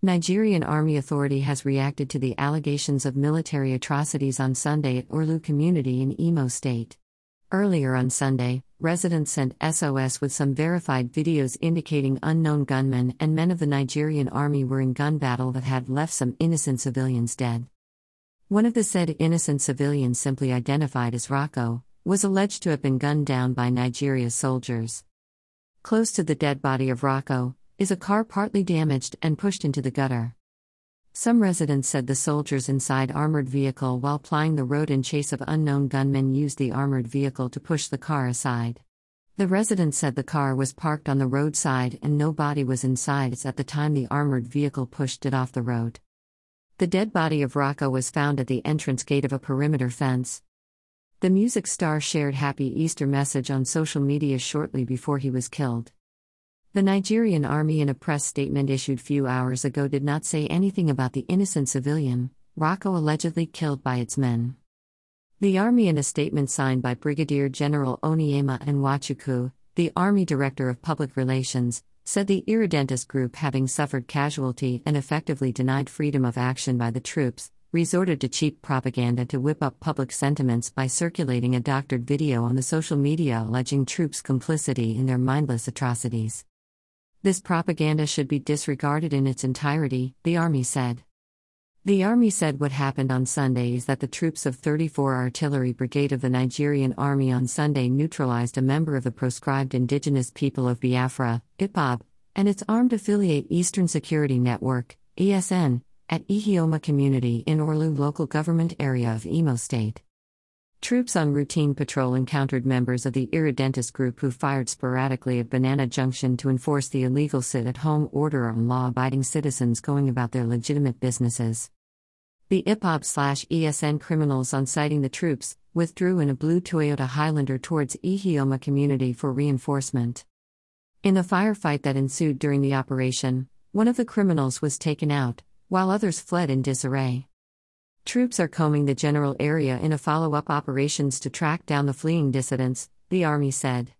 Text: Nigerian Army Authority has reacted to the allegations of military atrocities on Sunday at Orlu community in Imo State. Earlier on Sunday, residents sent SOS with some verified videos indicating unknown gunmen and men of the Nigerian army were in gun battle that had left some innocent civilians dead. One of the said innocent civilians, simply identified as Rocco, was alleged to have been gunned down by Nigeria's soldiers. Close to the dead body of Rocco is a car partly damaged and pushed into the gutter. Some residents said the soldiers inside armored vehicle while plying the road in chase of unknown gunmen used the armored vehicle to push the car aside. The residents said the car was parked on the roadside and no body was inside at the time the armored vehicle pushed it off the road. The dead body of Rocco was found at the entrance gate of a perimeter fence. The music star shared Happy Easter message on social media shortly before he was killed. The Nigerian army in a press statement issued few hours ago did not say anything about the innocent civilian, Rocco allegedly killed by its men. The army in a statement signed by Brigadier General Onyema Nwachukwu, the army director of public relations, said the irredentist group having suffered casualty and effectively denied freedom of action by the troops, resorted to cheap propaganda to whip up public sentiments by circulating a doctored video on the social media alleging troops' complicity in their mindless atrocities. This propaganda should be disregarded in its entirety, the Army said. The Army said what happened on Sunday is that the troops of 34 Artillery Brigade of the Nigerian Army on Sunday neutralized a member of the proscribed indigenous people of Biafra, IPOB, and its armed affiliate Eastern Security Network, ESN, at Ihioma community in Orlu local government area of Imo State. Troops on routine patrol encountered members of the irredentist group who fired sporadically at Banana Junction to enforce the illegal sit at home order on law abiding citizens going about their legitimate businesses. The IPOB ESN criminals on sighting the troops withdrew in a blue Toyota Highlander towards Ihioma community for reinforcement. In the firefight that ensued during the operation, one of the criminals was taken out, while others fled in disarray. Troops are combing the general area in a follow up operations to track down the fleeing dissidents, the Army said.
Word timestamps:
Nigerian 0.00 0.62
Army 0.62 0.96
Authority 0.96 1.40
has 1.40 1.64
reacted 1.64 2.08
to 2.10 2.20
the 2.20 2.36
allegations 2.38 3.04
of 3.04 3.16
military 3.16 3.72
atrocities 3.72 4.38
on 4.38 4.54
Sunday 4.54 4.96
at 4.96 5.08
Orlu 5.08 5.42
community 5.42 6.00
in 6.00 6.12
Imo 6.20 6.46
State. 6.46 6.96
Earlier 7.50 7.96
on 7.96 8.08
Sunday, 8.08 8.62
residents 8.78 9.32
sent 9.32 9.56
SOS 9.60 10.20
with 10.20 10.30
some 10.30 10.54
verified 10.54 11.12
videos 11.12 11.56
indicating 11.60 12.20
unknown 12.22 12.62
gunmen 12.62 13.16
and 13.18 13.34
men 13.34 13.50
of 13.50 13.58
the 13.58 13.66
Nigerian 13.66 14.28
army 14.28 14.62
were 14.62 14.80
in 14.80 14.92
gun 14.92 15.18
battle 15.18 15.50
that 15.50 15.64
had 15.64 15.88
left 15.88 16.12
some 16.12 16.36
innocent 16.38 16.80
civilians 16.80 17.34
dead. 17.34 17.66
One 18.46 18.66
of 18.66 18.74
the 18.74 18.84
said 18.84 19.16
innocent 19.18 19.62
civilians, 19.62 20.20
simply 20.20 20.52
identified 20.52 21.12
as 21.12 21.28
Rocco, 21.28 21.82
was 22.04 22.22
alleged 22.22 22.62
to 22.62 22.70
have 22.70 22.82
been 22.82 22.98
gunned 22.98 23.26
down 23.26 23.52
by 23.52 23.68
Nigeria's 23.68 24.36
soldiers. 24.36 25.02
Close 25.82 26.12
to 26.12 26.22
the 26.22 26.36
dead 26.36 26.62
body 26.62 26.88
of 26.88 27.02
Rocco 27.02 27.56
is 27.78 27.92
a 27.92 27.96
car 27.96 28.24
partly 28.24 28.64
damaged 28.64 29.14
and 29.22 29.38
pushed 29.38 29.64
into 29.64 29.80
the 29.80 29.90
gutter. 29.90 30.34
Some 31.12 31.40
residents 31.40 31.88
said 31.88 32.08
the 32.08 32.16
soldiers 32.16 32.68
inside 32.68 33.12
armored 33.12 33.48
vehicle 33.48 34.00
while 34.00 34.18
plying 34.18 34.56
the 34.56 34.64
road 34.64 34.90
in 34.90 35.04
chase 35.04 35.32
of 35.32 35.42
unknown 35.46 35.86
gunmen 35.86 36.34
used 36.34 36.58
the 36.58 36.72
armored 36.72 37.06
vehicle 37.06 37.48
to 37.50 37.60
push 37.60 37.86
the 37.86 37.96
car 37.96 38.26
aside. 38.26 38.80
The 39.36 39.46
residents 39.46 39.96
said 39.96 40.16
the 40.16 40.24
car 40.24 40.56
was 40.56 40.72
parked 40.72 41.08
on 41.08 41.18
the 41.18 41.28
roadside 41.28 42.00
and 42.02 42.18
no 42.18 42.32
body 42.32 42.64
was 42.64 42.82
inside 42.82 43.38
at 43.44 43.56
the 43.56 43.62
time 43.62 43.94
the 43.94 44.08
armored 44.10 44.48
vehicle 44.48 44.86
pushed 44.86 45.24
it 45.24 45.32
off 45.32 45.52
the 45.52 45.62
road. 45.62 46.00
The 46.78 46.88
dead 46.88 47.12
body 47.12 47.42
of 47.42 47.54
Rocco 47.54 47.88
was 47.88 48.10
found 48.10 48.40
at 48.40 48.48
the 48.48 48.66
entrance 48.66 49.04
gate 49.04 49.24
of 49.24 49.32
a 49.32 49.38
perimeter 49.38 49.90
fence. 49.90 50.42
The 51.20 51.30
music 51.30 51.68
star 51.68 52.00
shared 52.00 52.34
Happy 52.34 52.66
Easter 52.82 53.06
message 53.06 53.52
on 53.52 53.64
social 53.64 54.02
media 54.02 54.40
shortly 54.40 54.84
before 54.84 55.18
he 55.18 55.30
was 55.30 55.48
killed. 55.48 55.92
The 56.74 56.82
Nigerian 56.82 57.46
army 57.46 57.80
in 57.80 57.88
a 57.88 57.94
press 57.94 58.26
statement 58.26 58.68
issued 58.68 59.00
few 59.00 59.26
hours 59.26 59.64
ago 59.64 59.88
did 59.88 60.04
not 60.04 60.26
say 60.26 60.46
anything 60.46 60.90
about 60.90 61.14
the 61.14 61.24
innocent 61.26 61.70
civilian, 61.70 62.30
Rocco 62.56 62.94
allegedly 62.94 63.46
killed 63.46 63.82
by 63.82 63.96
its 63.96 64.18
men. 64.18 64.54
The 65.40 65.56
army 65.56 65.88
in 65.88 65.96
a 65.96 66.02
statement 66.02 66.50
signed 66.50 66.82
by 66.82 66.94
Brigadier 66.94 67.48
General 67.48 67.98
Onyema 68.02 68.58
Nwachukwu, 68.60 69.50
the 69.76 69.90
army 69.96 70.26
director 70.26 70.68
of 70.68 70.82
public 70.82 71.16
relations, 71.16 71.82
said 72.04 72.26
the 72.26 72.44
irredentist 72.46 73.08
group 73.08 73.36
having 73.36 73.66
suffered 73.66 74.06
casualty 74.06 74.82
and 74.84 74.94
effectively 74.94 75.50
denied 75.50 75.88
freedom 75.88 76.24
of 76.24 76.36
action 76.36 76.76
by 76.76 76.90
the 76.90 77.00
troops, 77.00 77.50
resorted 77.72 78.20
to 78.20 78.28
cheap 78.28 78.60
propaganda 78.60 79.24
to 79.24 79.40
whip 79.40 79.62
up 79.62 79.80
public 79.80 80.12
sentiments 80.12 80.68
by 80.68 80.86
circulating 80.86 81.56
a 81.56 81.60
doctored 81.60 82.06
video 82.06 82.44
on 82.44 82.56
the 82.56 82.62
social 82.62 82.98
media 82.98 83.42
alleging 83.46 83.86
troops' 83.86 84.20
complicity 84.20 84.96
in 84.96 85.06
their 85.06 85.18
mindless 85.18 85.66
atrocities. 85.66 86.44
This 87.20 87.40
propaganda 87.40 88.06
should 88.06 88.28
be 88.28 88.38
disregarded 88.38 89.12
in 89.12 89.26
its 89.26 89.42
entirety, 89.42 90.14
the 90.22 90.36
Army 90.36 90.62
said. 90.62 91.02
The 91.84 92.04
Army 92.04 92.30
said 92.30 92.60
what 92.60 92.70
happened 92.70 93.10
on 93.10 93.26
Sunday 93.26 93.74
is 93.74 93.86
that 93.86 93.98
the 93.98 94.06
troops 94.06 94.46
of 94.46 94.54
34 94.54 95.16
Artillery 95.16 95.72
Brigade 95.72 96.12
of 96.12 96.20
the 96.20 96.30
Nigerian 96.30 96.94
Army 96.96 97.32
on 97.32 97.48
Sunday 97.48 97.88
neutralized 97.88 98.56
a 98.56 98.62
member 98.62 98.94
of 98.94 99.02
the 99.02 99.10
proscribed 99.10 99.74
indigenous 99.74 100.30
people 100.30 100.68
of 100.68 100.80
Biafra, 100.80 101.42
IPOB, 101.58 102.02
and 102.36 102.48
its 102.48 102.62
armed 102.68 102.92
affiliate 102.92 103.46
Eastern 103.50 103.88
Security 103.88 104.38
Network, 104.38 104.96
ESN, 105.16 105.82
at 106.08 106.24
Ihioma 106.28 106.80
community 106.80 107.42
in 107.46 107.58
Orlu 107.58 107.98
local 107.98 108.26
government 108.26 108.74
area 108.78 109.12
of 109.12 109.26
Imo 109.26 109.56
State. 109.56 110.02
Troops 110.80 111.16
on 111.16 111.32
routine 111.32 111.74
patrol 111.74 112.14
encountered 112.14 112.64
members 112.64 113.04
of 113.04 113.12
the 113.12 113.28
irredentist 113.32 113.92
group 113.92 114.20
who 114.20 114.30
fired 114.30 114.68
sporadically 114.68 115.40
at 115.40 115.50
Banana 115.50 115.86
Junction 115.86 116.36
to 116.38 116.48
enforce 116.48 116.88
the 116.88 117.02
illegal 117.02 117.42
sit 117.42 117.66
at 117.66 117.78
home 117.78 118.08
order 118.12 118.48
on 118.48 118.68
law 118.68 118.88
abiding 118.88 119.24
citizens 119.24 119.80
going 119.80 120.08
about 120.08 120.32
their 120.32 120.46
legitimate 120.46 121.00
businesses. 121.00 121.70
The 122.48 122.62
IPOB 122.62 123.02
ESN 123.48 124.00
criminals 124.00 124.54
on 124.54 124.64
sighting 124.64 125.02
the 125.02 125.10
troops 125.10 125.58
withdrew 125.74 126.20
in 126.20 126.30
a 126.30 126.34
blue 126.34 126.60
Toyota 126.60 127.06
Highlander 127.06 127.58
towards 127.58 127.96
Ihioma 127.96 128.60
community 128.60 129.12
for 129.12 129.32
reinforcement. 129.32 130.24
In 131.02 131.14
the 131.14 131.20
firefight 131.20 131.82
that 131.82 131.96
ensued 131.96 132.38
during 132.38 132.62
the 132.62 132.74
operation, 132.74 133.48
one 133.72 133.88
of 133.88 133.96
the 133.96 134.04
criminals 134.04 134.62
was 134.62 134.78
taken 134.78 135.10
out, 135.10 135.42
while 135.68 135.90
others 135.90 136.20
fled 136.20 136.50
in 136.50 136.62
disarray. 136.62 137.27
Troops 138.08 138.40
are 138.40 138.48
combing 138.48 138.86
the 138.86 138.94
general 138.94 139.36
area 139.38 139.78
in 139.78 139.92
a 139.92 139.98
follow 139.98 140.32
up 140.32 140.48
operations 140.48 141.20
to 141.20 141.28
track 141.28 141.66
down 141.66 141.84
the 141.84 141.92
fleeing 141.92 142.30
dissidents, 142.30 142.88
the 143.10 143.22
Army 143.22 143.50
said. 143.50 143.92